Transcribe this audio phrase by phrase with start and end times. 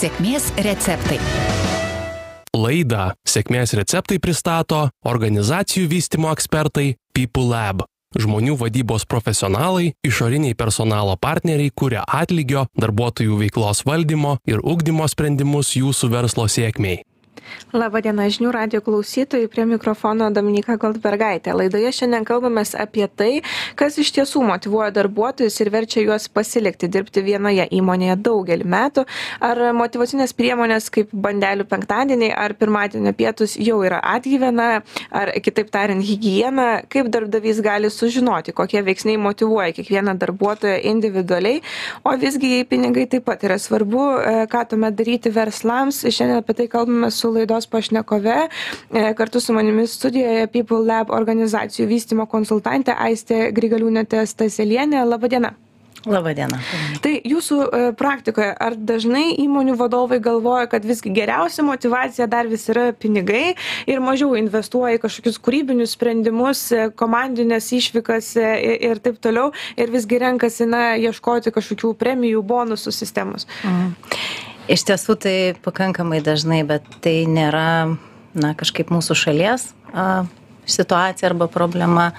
[0.00, 1.18] Sėkmės receptai.
[2.56, 7.82] Laidą Sėkmės receptai pristato organizacijų vystimo ekspertai People Lab.
[8.16, 16.08] Žmonių vadybos profesionalai, išoriniai personalo partneriai kuria atlygio, darbuotojų veiklos valdymo ir ugdymo sprendimus jūsų
[16.16, 17.02] verslo sėkmiai.
[17.72, 21.52] Labadiena žinių radio klausytojai, prie mikrofono Dominika Goldbergaitė.
[21.54, 23.30] Laidoje šiandien kalbame apie tai,
[23.78, 29.04] kas iš tiesų motivuoja darbuotojus ir verčia juos pasilikti dirbti vienoje įmonėje daugelį metų.
[29.46, 36.02] Ar motivacinės priemonės kaip bandelių penktadieniai ar pirmadienio pietus jau yra atgyvena, ar kitaip tariant,
[36.02, 41.62] hygiena, kaip darbdavys gali sužinoti, kokie veiksniai motivuoja kiekvieną darbuotoją individualiai,
[42.02, 46.02] o visgi jei pinigai taip pat yra svarbu, e, ką tuomet daryti verslams.
[46.10, 48.36] Šiandien apie tai kalbame su laidos pašnekove.
[48.46, 55.04] E, kartu su manimi studijoje People Lab organizacijų vystimo konsultantė Aistė Grigaliūnėtė Staselienė.
[55.08, 55.54] Labadiena.
[56.08, 56.56] Labadiena.
[57.04, 62.64] Tai jūsų e, praktikoje, ar dažnai įmonių vadovai galvoja, kad visgi geriausia motivacija dar vis
[62.72, 63.52] yra pinigai
[63.90, 70.22] ir mažiau investuoja į kažkokius kūrybinius sprendimus, e, komandinės išvykas ir taip toliau ir visgi
[70.24, 73.48] renkasi, na, ieškoti kažkokių premijų, bonusų sistemos?
[73.60, 74.48] Mhm.
[74.70, 77.96] Iš tiesų tai pakankamai dažnai, bet tai nėra
[78.38, 80.24] na, kažkaip mūsų šalies a,
[80.70, 82.10] situacija arba problema.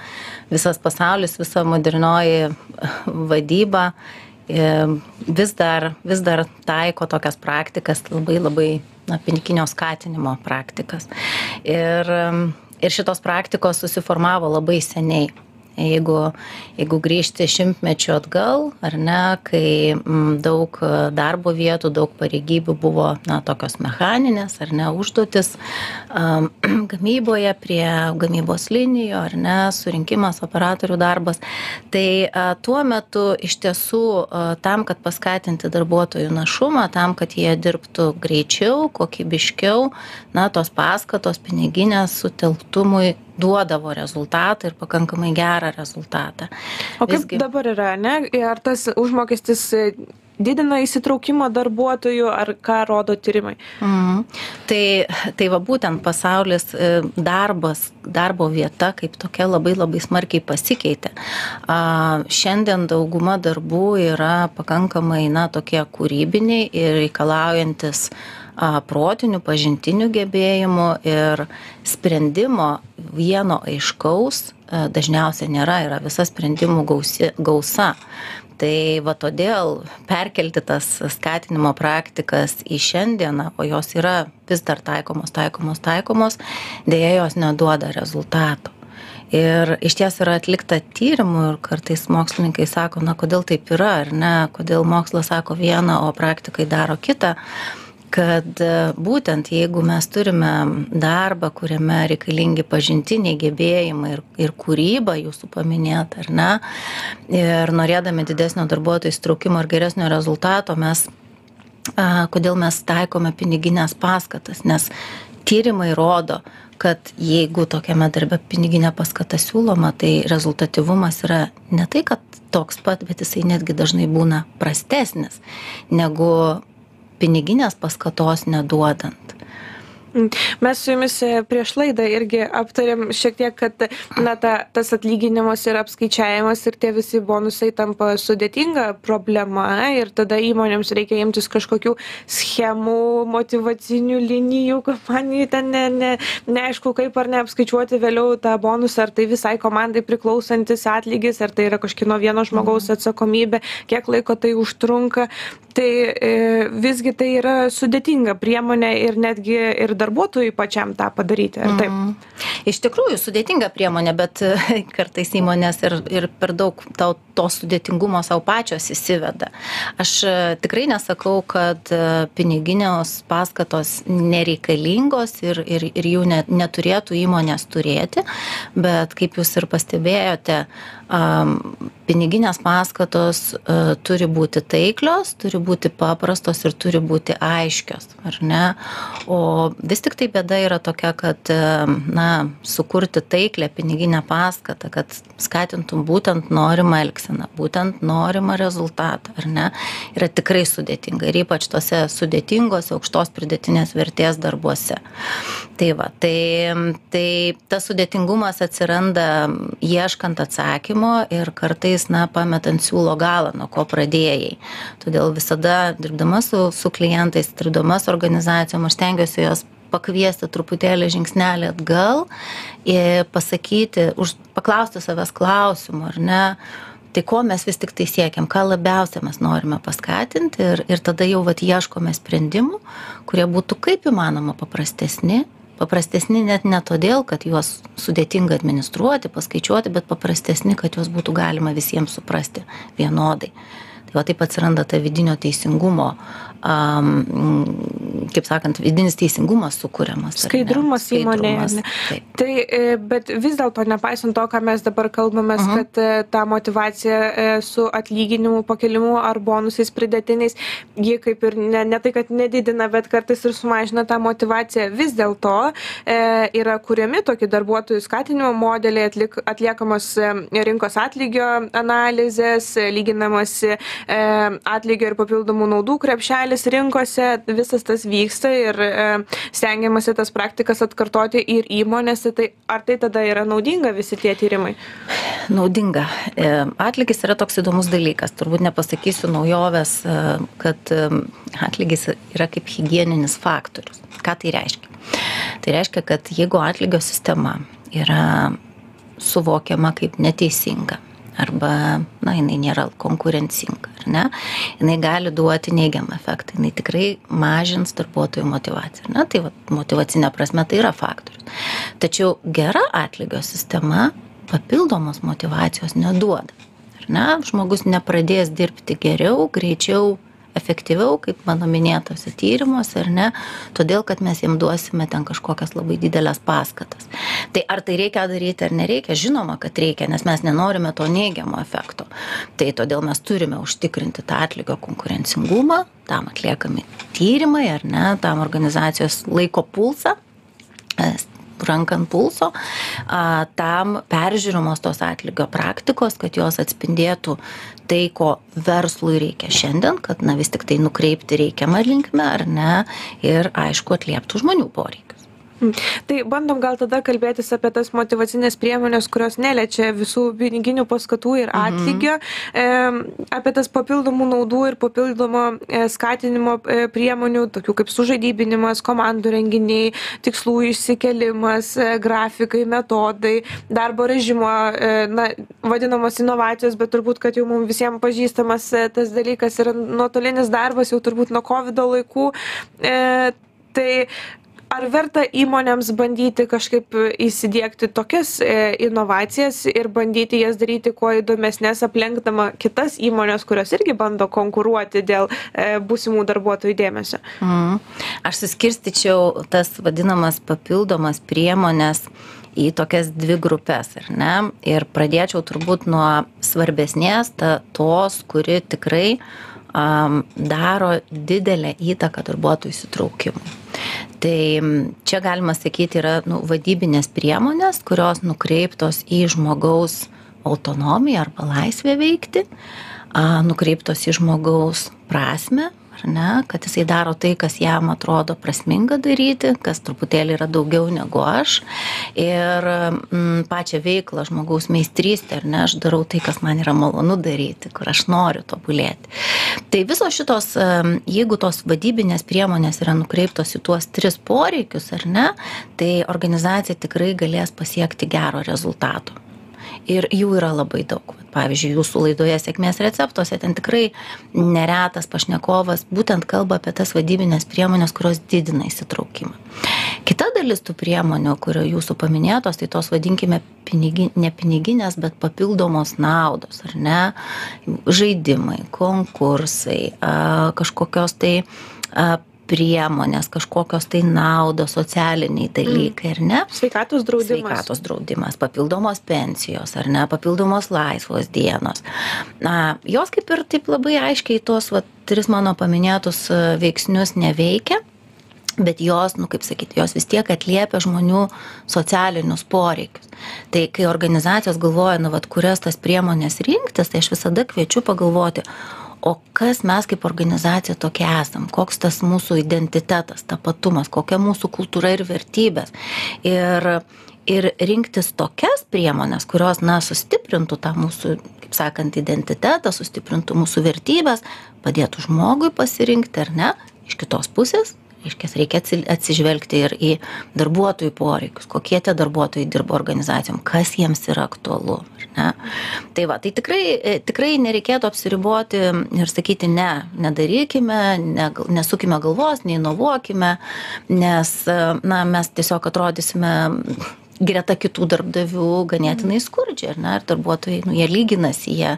[0.52, 2.50] Visas pasaulis, visa modernioji
[3.06, 3.92] vadyba
[4.48, 4.66] e,
[5.24, 8.70] vis dar, vis dar taiko tokias praktikas, labai labai
[9.08, 11.08] na, piniginio skatinimo praktikas.
[11.64, 12.12] Ir,
[12.82, 15.32] ir šitos praktikos susiformavo labai seniai
[15.76, 16.32] jeigu
[16.76, 20.78] jeigu grįžti šimtmečiu atgal ar ne kai mm, daug
[21.14, 25.54] darbo vietų daug pareigybių buvo na tokios mechaninės ar ne užduotys
[26.08, 26.50] am,
[26.92, 27.86] gamyboje prie
[28.20, 31.40] gamybos linijų ar ne surinkimas operatorių darbas
[31.92, 37.54] tai a, tuo metu iš tiesų a, tam kad paskatinti darbuotojų našumą tam kad jie
[37.56, 39.90] dirbtų greičiau kokybiškiau
[40.36, 46.48] na tos paskatos piniginės sutelktumui duodavo rezultatą ir pakankamai gerą rezultatą.
[47.00, 47.38] O kaip Visgi...
[47.40, 48.18] dabar yra, ne?
[48.48, 49.86] Ar tas užmokestis e,
[50.42, 53.54] didina įsitraukimą darbuotojų, ar ką rodo tyrimai?
[53.84, 54.22] Mm.
[54.68, 54.84] Tai,
[55.38, 61.14] tai va būtent pasaulis e, darbas, darbo vieta kaip tokia labai labai smarkiai pasikeitė.
[61.70, 68.08] A, šiandien dauguma darbų yra pakankamai, na, tokie kūrybiniai ir reikalaujantis
[68.88, 71.46] protinių, pažintinių gebėjimų ir
[71.88, 77.92] sprendimo vieno aiškaus dažniausiai nėra, yra visa sprendimų gausi, gausa.
[78.62, 85.34] Tai va todėl perkelti tas skatinimo praktikas į šiandieną, o jos yra vis dar taikomos,
[85.34, 86.38] taikomos, taikomos,
[86.86, 88.70] dėja jos neduoda rezultatų.
[89.32, 94.12] Ir iš ties yra atlikta tyrimų ir kartais mokslininkai sako, na kodėl taip yra, ar
[94.12, 97.32] ne, kodėl mokslas sako vieną, o praktikai daro kitą
[98.12, 100.52] kad e, būtent jeigu mes turime
[100.90, 106.50] darbą, kuriame reikalingi pažintiniai gebėjimai ir, ir kūryba, jūsų paminėta, ar ne,
[107.32, 111.06] ir norėdami didesnio darbuotojų įstraukimo ir geresnio rezultato, mes,
[111.96, 114.90] a, kodėl mes taikome piniginės paskatas, nes
[115.48, 116.42] tyrimai rodo,
[116.82, 122.20] kad jeigu tokiame darbe piniginė paskata siūloma, tai rezultatyvumas yra ne tai, kad
[122.52, 125.38] toks pat, bet jisai netgi dažnai būna prastesnis
[125.90, 126.28] negu
[127.22, 129.36] piniginės paskatos neduodant.
[130.60, 133.86] Mes su jumis e, prieš laidą irgi aptarėm šiek tiek, kad
[134.20, 139.64] na, ta, tas atlyginimas yra apskaičiavimas ir tie visi bonusai tampa sudėtinga problema
[139.96, 141.94] ir tada įmonėms reikia imtis kažkokių
[142.28, 142.98] schemų,
[143.32, 146.12] motivacinių linijų, kompanijų ten ne, ne,
[146.44, 151.70] neaišku kaip ar neapskaičiuoti vėliau tą bonusą, ar tai visai komandai priklausantis atlygis, ar tai
[151.70, 152.98] yra kažkino vieno žmogaus mhm.
[152.98, 155.30] atsakomybė, kiek laiko tai užtrunka.
[155.72, 161.76] Tai e, visgi tai yra sudėtinga priemonė ir netgi ir darbuotojui pačiam tą padaryti, ar
[161.78, 161.90] taip?
[161.90, 162.12] Mm.
[162.68, 164.42] Iš tikrųjų, sudėtinga priemonė, bet
[164.96, 169.50] kartais įmonės ir, ir per daug to, to sudėtingumo savo pačios įsiveda.
[170.02, 172.02] Aš e, tikrai nesakau, kad e,
[172.36, 178.26] piniginios paskatos nereikalingos ir, ir, ir jų net, neturėtų įmonės turėti,
[178.74, 180.64] bet kaip jūs ir pastebėjote,
[182.08, 188.62] piniginės paskatos uh, turi būti taiklios, turi būti paprastos ir turi būti aiškios, ar ne?
[189.30, 191.52] O vis tik tai bėda yra tokia, kad,
[192.08, 192.28] na,
[192.66, 199.68] sukurti taiklę piniginę paskatą, kad skatintum būtent norimą elgseną, būtent norimą rezultatą, ar ne,
[200.16, 204.98] yra tikrai sudėtinga ir ypač tose sudėtingose aukštos pridėtinės vertės darbuose.
[205.78, 206.36] Tai va, tai,
[207.12, 207.26] tai
[207.72, 209.26] tas sudėtingumas atsiranda
[209.82, 214.56] ieškant atsakymų ritmo ir kartais na pametant siūlo galą nuo ko pradėjai.
[215.02, 221.72] Todėl visada dirbdama su su klientais dirbdama su organizacijom aš stengiuosi juos pakviesti truputėlį žingsnelį
[221.72, 222.26] atgal
[222.84, 226.56] ir pasakyti už paklausti savęs klausimų ar ne
[227.12, 231.42] tai ko mes vis tiktai siekiam ką labiausia mes norime paskatinti ir ir tada jau
[231.44, 232.80] vat ieškome sprendimų
[233.26, 235.44] kurie būtų kaip įmanoma paprastesni
[235.82, 241.74] paprastesni net ne todėl kad juos sudėtinga administruoti paskaičiuoti bet paprastesni kad juos būtų galima
[241.74, 242.62] visiems suprasti
[242.98, 243.50] vienodai.
[244.06, 246.12] Tai va taip atsiranda ta vidinio teisingumo
[246.62, 247.08] am,
[248.32, 250.44] kaip sakant, vidinis teisingumas sukūriamas.
[250.46, 251.82] Skaidrumas įmonėje.
[252.38, 255.70] Tai, e, bet vis dėlto, nepaisant to, ką mes dabar kalbame, uh mhm.
[255.70, 255.76] -huh.
[255.76, 260.56] kad e, ta motivacija e, su atlyginimu pakelimu ar bonusais pridėtiniais,
[260.96, 265.12] ji kaip ir ne, ne tai, kad nedidina, bet kartais ir sumažina tą motivaciją, vis
[265.12, 265.72] dėlto
[266.06, 270.18] e, yra kuriami tokie darbuotojų skatinimo modeliai, atlik, atliekamos
[270.52, 273.78] rinkos atlygio analizės, lyginamasi e,
[274.64, 280.82] atlygio ir papildomų naudų krepšelį šalys rinkose visas tas vyksta ir e, stengiamasi tas praktikas
[280.82, 284.74] atkartoti ir įmonėse, tai ar tai tada yra naudinga visi tie tyrimai?
[285.48, 286.04] Naudinga.
[286.36, 288.34] E, atlygis yra toks įdomus dalykas.
[288.36, 290.16] Turbūt nepasakysiu naujovės, e,
[290.58, 290.92] kad
[291.62, 294.02] atlygis yra kaip hygieninis faktorius.
[294.22, 294.88] Ką tai reiškia?
[295.62, 297.56] Tai reiškia, kad jeigu atlygio sistema
[297.92, 298.52] yra
[299.22, 300.98] suvokiama kaip neteisinga,
[301.40, 304.24] arba na jinai nėra konkurencinga ar ne?
[304.80, 306.58] Jinai gali duoti neigiamą efektą.
[306.58, 309.24] Jinai tikrai mažins darbuotojų motyvaciją ar ne?
[309.32, 311.46] Tai vat motyvacine prasme tai yra faktorius.
[312.02, 314.10] Tačiau gera atlygio sistema
[314.50, 316.52] papildomos motyvacijos neduoda
[317.00, 317.26] ar ne?
[317.48, 320.16] Žmogus nepradės dirbti geriau greičiau
[320.58, 323.28] efektyviau kaip mano minėtuose tyrimuose ar ne
[323.76, 327.08] todėl kad mes jiem duosime ten kažkokias labai dideles paskatas.
[327.52, 331.60] Tai ar tai reikia daryti ar nereikia žinoma kad reikia nes mes nenorime to neigiamo
[331.62, 332.08] efekto.
[332.56, 336.84] Tai todėl mes turime užtikrinti tą atlygio konkurencingumą tam atliekami
[337.16, 340.16] tyrimai ar ne tam organizacijos laiko pulsą
[341.68, 342.50] ranką ant pulso,
[343.06, 347.36] a, tam peržiūrimos tos atlygio praktikos, kad jos atspindėtų
[347.90, 352.74] tai, ko verslui reikia šiandien, kad na vis tik tai nukreipti reikiamą linkmę ar ne
[353.26, 355.11] ir aišku atlieptų žmonių poreikius.
[356.08, 361.52] Tai bandom gal tada kalbėtis apie tas motivacinės priemonės, kurios neliečia visų piniginių paskatų ir
[361.52, 361.62] mhm.
[361.62, 363.12] atlygio, mhm.
[363.22, 369.34] e, apie tas papildomų naudų ir papildomo e, skatinimo e, priemonių, tokių kaip sužaidybinimas, komandų
[369.36, 369.92] renginiai,
[370.26, 373.36] tikslų išsikelimas, e, grafikai, metodai,
[373.70, 375.30] darbo režimo, e, na,
[375.62, 380.92] vadinamos inovacijos, bet turbūt, kad jau mums visiems pažįstamas e, tas dalykas yra nuotolinis darbas
[380.92, 382.28] jau turbūt nuo COVID laikų.
[382.82, 383.32] E,
[383.72, 383.90] tai
[384.72, 391.84] ar verta įmonėms bandyti kažkaip įsidiegti tokias e, inovacijas ir bandyti jas daryti kuo įdomesnes
[391.86, 397.80] aplenkdama kitas įmones kurios irgi bando konkuruoti dėl e, būsimų darbuotojų dėmesio mm.
[398.28, 402.06] aš suskirstyčiau tas vadinamas papildomas priemones
[402.58, 404.34] į tokias dvi grupes, ar ne?
[404.68, 413.58] Ir pradėčiau turbūt nuo svarbesnės, ta, tos, kuri tikrai um, daro didelę įtaką darbuotojų įsitraukimui.
[414.22, 414.38] Tai
[415.08, 420.04] čia galima sakyti yra nu vadybinės priemonės kurios nukreiptos į žmogaus
[420.46, 422.44] autonomiją arba laisvę veikti
[423.48, 429.54] nukreiptos į žmogaus prasmę ar ne kad jisai daro tai kas jam atrodo prasminga daryti
[429.62, 431.60] kas truputėlį yra daugiau negu aš.
[432.18, 437.16] Ir mm, pačią veiklą žmogaus meistrystę ar ne aš darau tai kas man yra malonu
[437.20, 439.10] daryti kur aš noriu tobulėti.
[439.72, 440.52] Tai visos šitos
[441.06, 445.26] jeigu tos vadybinės priemonės yra nukreiptos į tuos tris poreikius ar ne
[445.80, 449.22] tai organizacija tikrai galės pasiekti gero rezultato
[449.90, 451.14] ir jų yra labai daug.
[451.32, 453.92] Pavyzdžiui jūsų laidoje sėkmės receptuose ten tikrai
[454.36, 459.32] neretas pašnekovas būtent kalba apie tas vadybines priemones kurios didina įsitraukimą.
[460.08, 465.96] Kita dalis tų priemonių kurio jūsų paminėtos tai tos vadinkime pinigi ne piniginės bet papildomos
[466.02, 467.00] naudos ar ne?
[467.86, 469.94] Žaidimai konkursai
[470.58, 471.34] kažkokios tai
[472.52, 476.40] priemonės, kažkokios tai naudos, socialiniai dalykai, ar ne?
[476.52, 477.40] Sveikatos draudimas.
[477.40, 481.84] Sveikatos draudimas, papildomos pensijos, ar ne, papildomos laisvos dienos.
[482.44, 487.80] Na, jos kaip ir taip labai aiškiai tuos va, tris mano paminėtus e, veiksnius neveikia
[488.60, 491.22] bet jos, nu kaip sakyti, jos vis tiek atliepia žmonių
[491.70, 493.08] socialinius poreikius.
[493.54, 498.44] Tai kai organizacijos galvoja, nu, vat, kurias tas priemonės rinktis, tai aš visada kviečiu pagalvoti,
[499.02, 501.48] o kas mes kaip organizacija tokie esam?
[501.52, 505.74] Koks tas mūsų identitetas tapatumas kokia mūsų kultūra ir vertybės?
[506.26, 506.68] Ir
[507.26, 514.24] ir rinktis tokias priemones kurios na sustiprintų tą mūsų kaip sakant identitetą sustiprintų mūsų vertybes
[514.64, 516.50] padėtų žmogui pasirinkti ar ne
[516.88, 519.92] iš kitos pusės reiškias reikia atsi atsižvelgti ir į
[520.38, 524.80] darbuotojų poreikius kokie tie darbuotojai dirba organizacijom kas jiems yra aktualu
[525.16, 525.28] ne?
[525.96, 528.62] Tai va tai tikrai e, tikrai nereikėtų apsiriboti
[529.02, 529.70] ir sakyti ne
[530.06, 533.36] nedarykime ne nesukime galvos neinovuokime
[533.92, 536.34] nes e, na mes tiesiog atrodysime
[537.22, 539.94] greta kitų darbdavių ganėtinai skurdžiai ar ne?
[539.98, 541.74] Ir darbuotojai nu jie lyginasi jie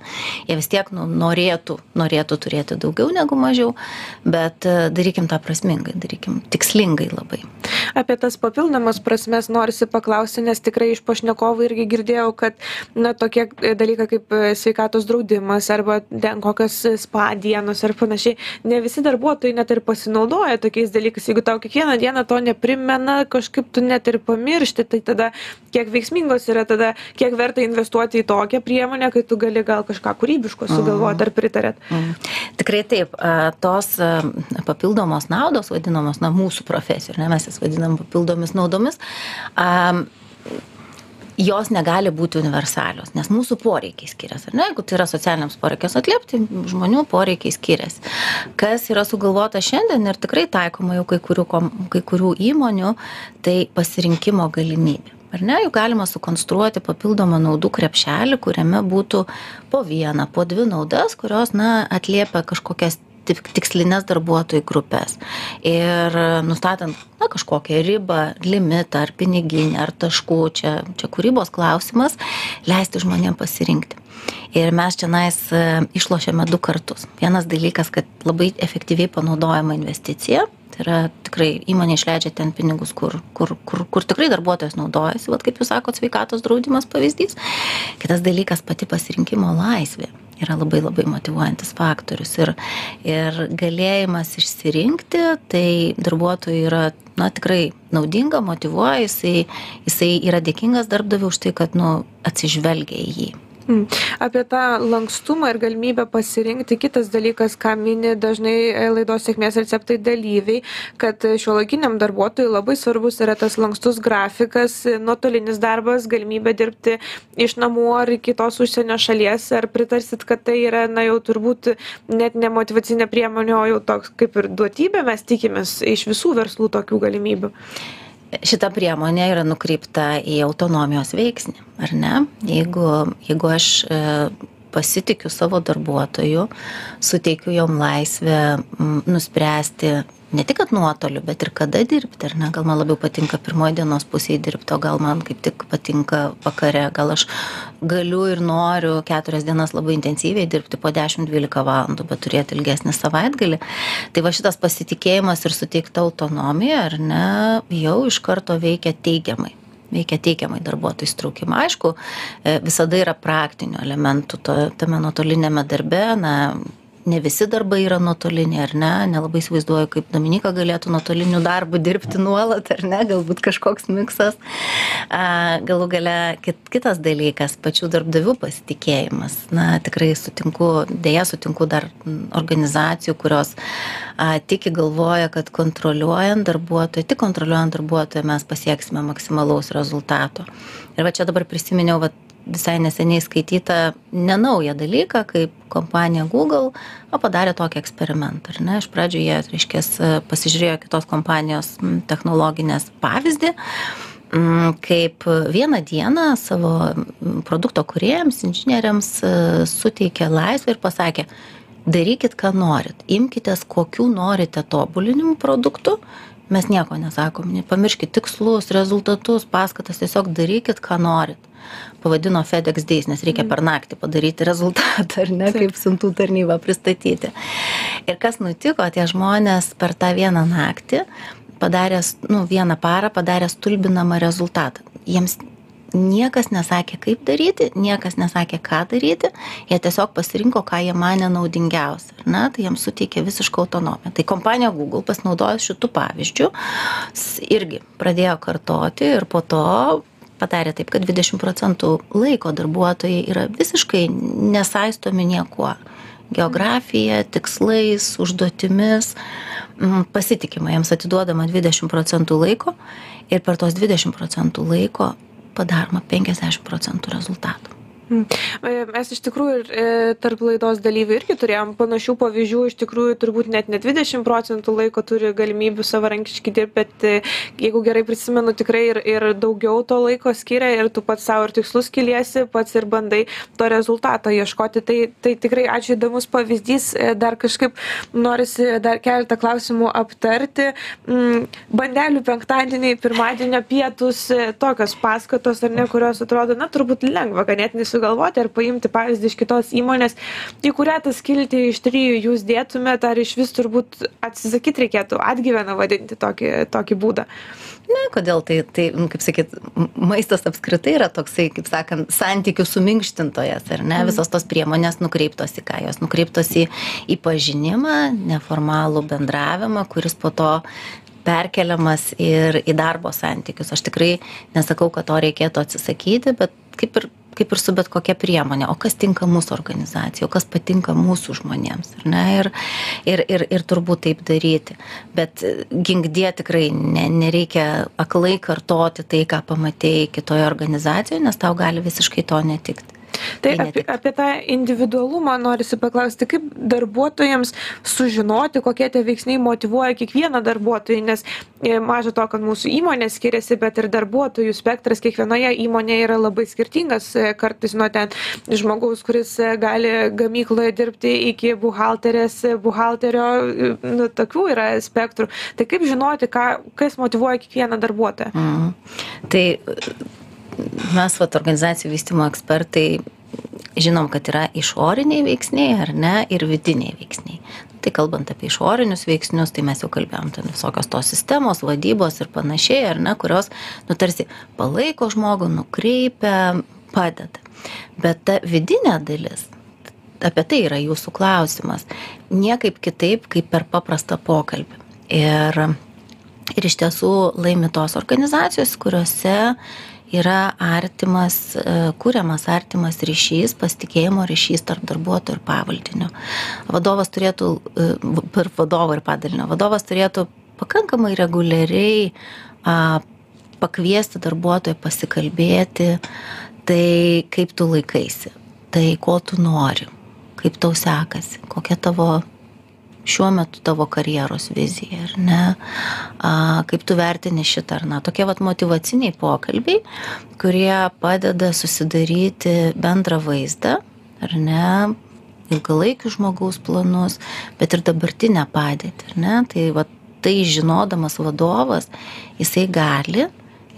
[0.48, 3.74] jie vis tiek nu norėtų norėtų turėti daugiau negu mažiau
[4.24, 7.42] bet e, darykim tą prasmingai darykim tikslingai labai
[7.94, 12.58] apie tas papildomas prasmes norisi paklausti nes tikrai iš pašnekovų irgi girdėjau kad
[12.94, 13.46] na tokie
[13.78, 16.00] dalykai kaip e, sveikatos draudimas arba
[16.44, 21.28] kokios spa dienos ar panašiai ne visi darbuotojai net ir pasinaudoja tokiais dalykais.
[21.28, 25.30] Jeigu tau kiekvieną dieną to neprimena kažkaip tu net ir pamiršti tai tada
[25.74, 30.14] kiek veiksmingos yra tada kiek verta investuoti į tokią priemonę kai tu gali gal kažką
[30.20, 31.78] kūrybiško sugalvot ar pritariat.
[31.90, 32.14] Mm.
[32.60, 33.16] tikrai taip
[33.60, 33.96] tos
[34.66, 39.00] papildomos naudos vadinamos na mūsų profesijoj ar ne mes jas vadinam papildomis naudomis
[41.38, 44.68] jos negali būti universalios nes mūsų poreikiai skiriasi ne?
[44.68, 46.38] Jeigu tai yra socialiniams poreikiams atliepti
[46.70, 48.04] žmonių poreikiai skiriasi.
[48.60, 51.46] Kas yra sugalvota šiandien ir tikrai taikoma jau kai kurių
[51.90, 52.94] kai kurių įmonių
[53.42, 55.58] tai pasirinkimo galimybė ar ne?
[55.64, 59.24] Juk galima sukonstruoti papildomą naudų krepšelį kuriame būtų
[59.74, 65.18] po vieną po dvi naudas kurios na atliepia kažkokias tik tikslines darbuotojų grupes
[65.66, 66.16] ir
[66.46, 72.18] nustatant na kažkokią ribą limitą ar piniginę ar taškų čia čia kūrybos klausimas
[72.68, 74.04] leisti žmonėm pasirinkti.
[74.54, 75.62] Ir mes čionais e,
[75.98, 77.08] išlošiame du kartus.
[77.20, 80.46] Vienas dalykas kad labai efektyviai panaudojama investicija.
[80.74, 85.44] Tai yra tikrai įmonė išleidžia ten pinigus kur kur kur kur tikrai darbuotojas naudojasi vat
[85.46, 87.38] kaip jūs sakot sveikatos draudimas pavyzdys.
[88.02, 90.10] Kitas dalykas pati pasirinkimo laisvė
[90.42, 92.54] yra labai labai motyvuojantis faktorius ir
[93.04, 96.84] ir galėjimas išsirinkti tai darbuotojui yra
[97.20, 99.46] na tikrai naudinga motyvuoja jisai
[99.86, 103.28] jisai yra dėkingas darbdaviui už tai kad nu atsižvelgia į jį.
[104.18, 106.76] Apie tą lankstumą ir galimybę pasirinkti.
[106.78, 110.60] Kitas dalykas, ką mini dažnai e, laidos sėkmės receptai dalyviai,
[111.00, 116.98] kad šio laikiniam darbuotojui labai svarbus yra tas lankstus grafikas, nuotolinis darbas, galimybė dirbti
[117.40, 119.48] iš namų ar kitos užsienio šalies.
[119.56, 121.74] Ar pritarsit, kad tai yra, na jau turbūt
[122.12, 126.72] net ne motivacinė priemonė, o jau toks kaip ir duotybė, mes tikimės iš visų verslų
[126.76, 127.54] tokių galimybių
[128.42, 132.14] šita priemonė yra nukreipta į autonomijos veiksnį, ar ne?
[132.48, 132.88] Jeigu,
[133.28, 134.00] jeigu aš e,
[134.74, 136.48] pasitikiu savo darbuotoju,
[137.04, 138.40] suteikiu jom laisvę
[139.06, 139.94] nuspręsti
[140.34, 142.50] ne tik kad nuotoliu, bet ir kada dirbti, ar ne?
[142.54, 146.84] Gal man labiau patinka pirmoji dienos pusėje dirbti, o gal man kaip tik patinka vakare,
[146.94, 147.26] gal aš
[147.82, 153.60] galiu ir noriu keturias dienas labai intensyviai dirbti po 10-12 valandų, bet turėti ilgesnį savaitgalį.
[154.14, 157.26] Tai va šitas pasitikėjimas ir suteikta autonomija, ar ne,
[157.74, 159.54] jau iš karto veikia teigiamai
[159.94, 161.60] veikia teigiamai darbuotojų įsitraukimą.
[161.68, 161.92] Aišku,
[162.42, 166.34] e, visada yra praktinių elementų to, tame nuotolinėme darbe, na,
[167.06, 168.92] ne visi darbai yra nuotoliniai ar ne?
[169.12, 173.00] Nelabai įsivaizduoju kaip dominyka galėtų nuotoliniu darbu dirbti nuolat ar ne?
[173.10, 174.38] Galbūt kažkoks miksas.
[175.12, 179.36] A galų gale kit kitas dalykas pačių darbdavių pasitikėjimas.
[179.54, 181.90] Na tikrai sutinku deja sutinku dar
[182.32, 183.54] organizacijų kurios
[184.16, 190.46] a tiki galvoja kad kontroliuojant darbuotoją tik kontroliuojant darbuotoją mes pasieksime maksimalaus rezultato.
[190.96, 192.14] Ir va čia dabar prisiminiau vat
[192.46, 193.76] visai neseniai skaitytą
[194.12, 196.70] nenaują dalyką kaip kompanija google
[197.10, 198.78] o padarė tokį eksperimentą ar ne?
[198.82, 199.90] Iš pradžių jie reiškias
[200.30, 201.74] pasižiūrėjo kitos kompanijos
[202.10, 203.54] technologinės pavyzdį
[204.84, 205.24] kaip
[205.54, 206.72] vieną dieną savo
[207.46, 209.10] produkto kūrėjams inžinieriams
[209.70, 211.26] suteikė laisvę ir pasakė
[211.86, 215.98] darykit ką norit imkitės kokių norite tobulinimų produktų
[216.52, 221.53] mes nieko nesakom nepamirškit tikslus rezultatus paskatas tiesiog darykit ką norit
[222.02, 227.32] pavadino fedex days nes reikia per naktį padaryti rezultatą ar ne kaip siuntų tarnybą pristatyti.
[228.08, 231.04] Ir kas nutiko tie žmonės per tą vieną naktį
[231.62, 234.84] padaręs nu vieną parą padarė stulbinamą rezultatą.
[235.06, 235.38] Jiems
[235.94, 239.30] niekas nesakė kaip daryti niekas nesakė ką daryti.
[239.70, 242.48] Jie tiesiog pasirinko ką jie manė naudingiausia ne?
[242.50, 244.12] Tai jiems suteikė visišką autonomiją.
[244.14, 246.50] Tai kompanija google pasinaudojus šitu pavyzdžiu
[247.54, 249.62] irgi pradėjo kartoti ir po to
[250.40, 254.06] padarė taip kad dvidešim procentų laiko darbuotojai yra visiškai
[254.54, 255.74] nesaistomi niekuo
[256.34, 259.14] geografija tikslais užduotimis
[260.12, 262.74] pasitikima jiems atiduodama dvidešim procentų laiko
[263.30, 265.12] ir per tuos dvidešim procentų laiko
[265.54, 267.73] padaroma 50 procentų rezultatų.
[268.10, 268.26] Mm.
[268.60, 269.84] E, mes iš tikrųjų ir e,
[270.20, 275.00] tarp laidos dalyvių irgi turėjom panašių pavyzdžių, iš tikrųjų turbūt net ne 20 procentų laiko
[275.06, 277.14] turi galimybių savarankiškai dirbti, bet e,
[277.62, 281.54] jeigu gerai prisimenu, tikrai ir, ir daugiau to laiko skiria ir tu pats savo ir
[281.56, 283.22] tikslus kiliesi, pats ir bandai
[283.56, 284.84] to rezultato ieškoti.
[284.84, 287.80] Tai, tai tikrai ačiū įdomus pavyzdys, dar kažkaip
[288.12, 290.70] norisi dar keletą klausimų aptarti.
[291.08, 294.26] Mm, bandelių penktadieniai, pirmadienio pietus,
[294.60, 299.38] tokios paskatos ar ne, kurios atrodo, na, turbūt lengva ganėtinai sugalvoti ar paimti pavyzdį iš
[299.40, 300.18] kitos įmonės,
[300.64, 305.78] į kurią tą skiltį iš trijų jūs dėtumėte, ar iš vis turbūt atsisakyti reikėtų atgyveną
[305.78, 307.28] vadinti tokį, tokį būdą.
[307.84, 309.52] Ne, kodėl tai, tai, kaip sakyt,
[309.94, 313.98] maistas apskritai yra toksai, kaip sakant, santykių suminkštintojas, ar ne?
[313.98, 314.08] Mm.
[314.08, 315.82] Visos tos priemonės nukreiptos į ką?
[315.84, 316.64] Jos nukreiptos į,
[317.12, 317.98] į pažinimą,
[318.32, 320.54] neformalų bendravimą, kuris po to
[321.24, 323.72] perkeliamas ir į darbo santykius.
[323.76, 324.14] Aš tikrai
[324.56, 328.74] nesakau, kad to reikėtų atsisakyti, bet kaip ir kaip ir su bet kokia priemone o
[328.80, 332.24] kas tinka mūsų organizacijai o kas patinka mūsų žmonėms ne?
[332.38, 332.50] Ir
[333.10, 334.78] ir ir ir turbūt taip daryti.
[335.14, 341.84] Bet ginkdie tikrai ne nereikia aklai kartoti tai ką pamatei kitoj organizacijoj nes tau gali
[341.84, 342.93] visiškai to netikti
[343.44, 347.52] Tai apie, apie tą individualumą norisi paklausti, kaip darbuotojams
[347.86, 351.24] sužinoti, kokie tie veiksniai motivuoja kiekvieną darbuotoją, nes
[351.62, 356.46] e, maža to, kad mūsų įmonė skiriasi, bet ir darbuotojų spektras kiekvienoje įmonėje yra labai
[356.50, 358.12] skirtingas, e, kartais nuo ten
[358.48, 363.28] žmogaus, kuris e, gali gamykloje dirbti iki buhalterės, buhalterio,
[363.84, 365.30] nu, tokių yra spektrų.
[365.58, 368.34] Tai kaip žinoti, ką, kas motivuoja kiekvieną darbuotoją?
[368.34, 368.70] Mm.
[369.32, 369.46] Tai
[370.94, 372.88] mes, vat, organizacijų vystimo ekspertai,
[373.76, 377.40] žinom, kad yra išoriniai veiksniai ar ne ir vidiniai veiksniai.
[377.84, 382.30] Tai kalbant apie išorinius veiksnius, tai mes jau kalbėjom, ten visokios tos sistemos, vadybos ir
[382.32, 383.50] panašiai, ar ne, kurios,
[383.88, 386.62] nu, tarsi palaiko žmogų, nukreipia,
[386.94, 387.42] padeda.
[388.00, 389.46] Bet ta vidinė dalis,
[390.24, 391.84] apie tai yra jūsų klausimas,
[392.32, 394.80] niekaip kitaip, kaip per paprastą pokalbį.
[395.14, 395.60] Ir,
[396.56, 399.36] ir iš tiesų laimi tos organizacijos, kuriuose
[400.20, 406.10] yra artimas, e, kuriamas artimas ryšys, pasitikėjimo ryšys tarp darbuotojų ir pavaldinio.
[406.70, 407.88] Vadovas turėtų, e,
[408.34, 410.26] per vadovą ir padalinio, vadovas turėtų
[410.60, 412.12] pakankamai reguliariai
[412.64, 413.00] a,
[413.60, 415.88] pakviesti darbuotoją pasikalbėti,
[416.68, 418.32] tai kaip tu laikaisi,
[418.74, 419.88] tai ko tu nori,
[420.40, 422.22] kaip tau sekasi, kokia tavo
[423.04, 425.40] šiuo metu tavo karjeros vizija, ar ne,
[426.18, 426.32] a,
[426.68, 428.00] kaip tu vertini šitą ar ne.
[428.04, 429.82] Tokie vat motivaciniai pokalbiai,
[430.40, 433.78] kurie padeda susidaryti bendrą vaizdą,
[434.24, 434.68] ar ne,
[435.52, 437.18] ilgalaikius žmogaus planus,
[437.60, 439.38] bet ir dabartinę padėtį, ar ne.
[439.52, 441.90] Tai vat tai žinodamas vadovas,
[442.40, 443.28] jisai gali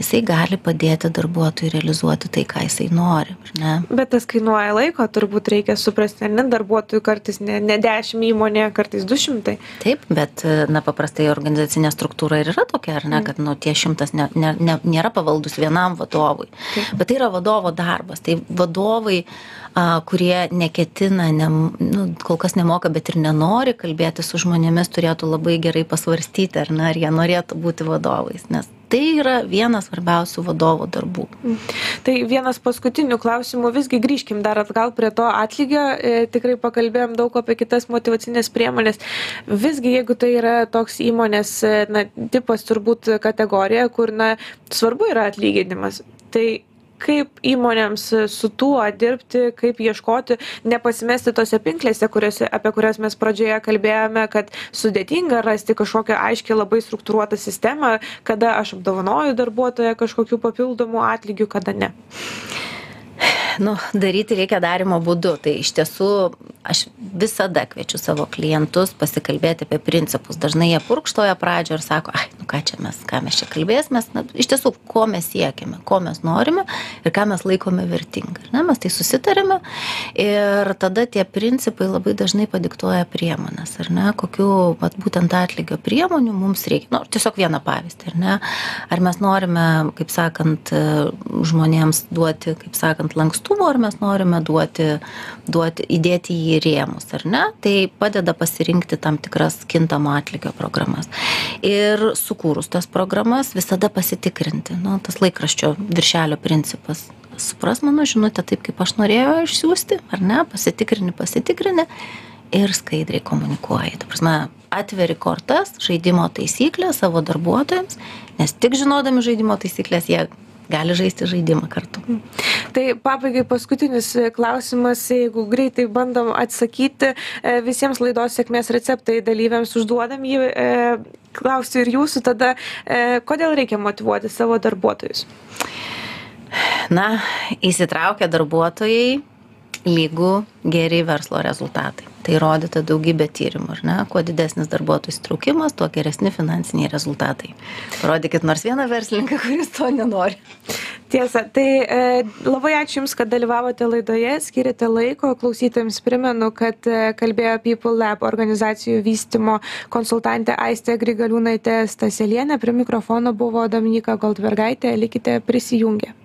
[0.01, 3.37] jisai gali padėti darbuotojui realizuoti tai, ką jisai nori.
[3.61, 3.79] Ne?
[3.89, 9.07] Bet tas kainuoja laiko, turbūt reikia suprasti, ne darbuotojų kartais ne, ne 10 įmonė, kartais
[9.09, 9.57] 200.
[9.83, 13.27] Taip, bet, na, paprastai organizacinė struktūra ir yra tokia, ar ne, mm.
[13.29, 16.51] kad, nu, tie šimtas ne, ne, ne, nėra pavaldus vienam vadovui.
[16.75, 16.97] Taip.
[17.01, 18.23] Bet tai yra vadovo darbas.
[18.27, 19.23] Tai vadovai,
[19.73, 25.33] a, kurie neketina, ne, nu, kol kas nemoka, bet ir nenori kalbėti su žmonėmis, turėtų
[25.37, 28.49] labai gerai pasvarstyti, ar, ne, ar jie norėtų būti vadovais.
[28.53, 31.27] Nes tai yra vienas svarbiausių vadovo darbų.
[32.07, 37.37] Tai vienas paskutinių klausimų, visgi grįžkim dar atgal prie to atlygio, e, tikrai pakalbėjom daug
[37.40, 39.03] apie kitas motivacinės priemonės.
[39.46, 44.35] Visgi, jeigu tai yra toks įmonės e, na, tipas, turbūt kategorija, kur na,
[44.70, 46.03] svarbu yra atlyginimas,
[46.35, 46.46] tai
[47.03, 53.59] kaip įmonėms su tuo dirbti, kaip ieškoti, nepasimesti tose pinklėse, kuriuose, apie kurias mes pradžioje
[53.65, 61.05] kalbėjome, kad sudėtinga rasti kažkokią aiškiai labai struktūruotą sistemą, kada aš apdovanoju darbuotoją kažkokiu papildomu
[61.07, 61.93] atlygiu, kada ne
[63.59, 65.37] nu, daryti reikia darimo būdu.
[65.42, 66.11] Tai iš tiesų
[66.66, 70.38] aš visada kviečiu savo klientus pasikalbėti apie principus.
[70.40, 74.03] Dažnai jie purkštoja pradžio ir sako, ai, nu ką čia mes, ką mes čia kalbėsime.
[74.16, 76.66] Na, iš tiesų, ko mes siekime, ko mes norime
[77.05, 78.49] ir ką mes laikome vertinga.
[78.53, 79.61] Ne, mes tai susitarėme
[80.19, 83.77] ir tada tie principai labai dažnai padiktuoja priemonės.
[83.85, 86.90] Ar ne, kokiu vat, būtent atlygio priemonių mums reikia.
[86.97, 88.11] Nu, tiesiog vieną pavyzdį.
[88.11, 88.37] Ar, ne,
[88.90, 89.66] ar mes norime,
[89.99, 90.75] kaip sakant,
[91.47, 94.99] žmonėms duoti, kaip sakant, lankstų lankstumo ar mes norime duoti,
[95.47, 97.45] duoti, įdėti jį į rėmus, ar ne?
[97.61, 101.09] Tai padeda pasirinkti tam tikras kintamo atlygio programas.
[101.63, 107.09] Ir sukūrus tas programas visada pasitikrinti, nu, tas laikraščio viršelio principas.
[107.37, 110.45] Supras mano žinutę taip, kaip aš norėjau išsiųsti, ar ne?
[110.49, 111.87] Pasitikrini, pasitikrini
[112.53, 113.99] ir skaidriai komunikuoji.
[114.01, 117.99] Ta prasme, atveri kortas, žaidimo taisyklės savo darbuotojams,
[118.41, 120.27] nes tik žinodami žaidimo taisyklės jie
[120.72, 122.02] gali žaisti žaidimą kartu.
[122.74, 130.26] Tai pabaigai paskutinis klausimas, jeigu greitai bandom atsakyti e, visiems laidos sėkmės receptai dalyviams užduodam
[130.26, 130.66] jį, e,
[131.37, 135.26] klausiu ir jūsų tada, e, kodėl reikia motivuoti savo darbuotojus?
[136.94, 137.09] Na,
[137.64, 139.36] įsitraukia darbuotojai
[139.87, 140.33] lygų
[140.66, 142.09] geri verslo rezultatai.
[142.27, 143.96] Tai įrodyta daugybė tyrimų, ar ne?
[144.11, 147.53] Kuo didesnis darbuotojų įsitraukimas, tuo geresni finansiniai rezultatai.
[148.01, 150.35] Parodykit nors vieną verslininką, kuris to nenori.
[151.07, 155.37] Tiesa, tai e, labai ačiū Jums, kad dalyvavote laidoje, skirite laiko.
[155.38, 159.61] Klausytojams primenu, kad e, kalbėjo People Lab organizacijų vystimo
[159.94, 162.59] konsultantė Aistė Grigaliūnaitė Staselienė.
[162.59, 164.96] Prie mikrofono buvo Dominika Goldbergaitė.
[164.99, 166.16] Likite prisijungę.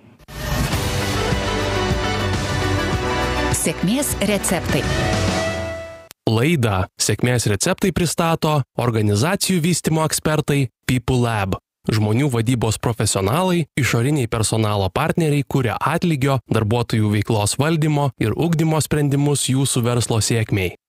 [3.62, 4.80] Sėkmės receptai.
[6.26, 11.54] Laidą Sėkmės receptai pristato organizacijų vystimo ekspertai People Lab.
[11.86, 19.84] Žmonių vadybos profesionalai, išoriniai personalo partneriai kuria atlygio, darbuotojų veiklos valdymo ir ugdymo sprendimus jūsų
[19.86, 20.74] verslo sėkmiai.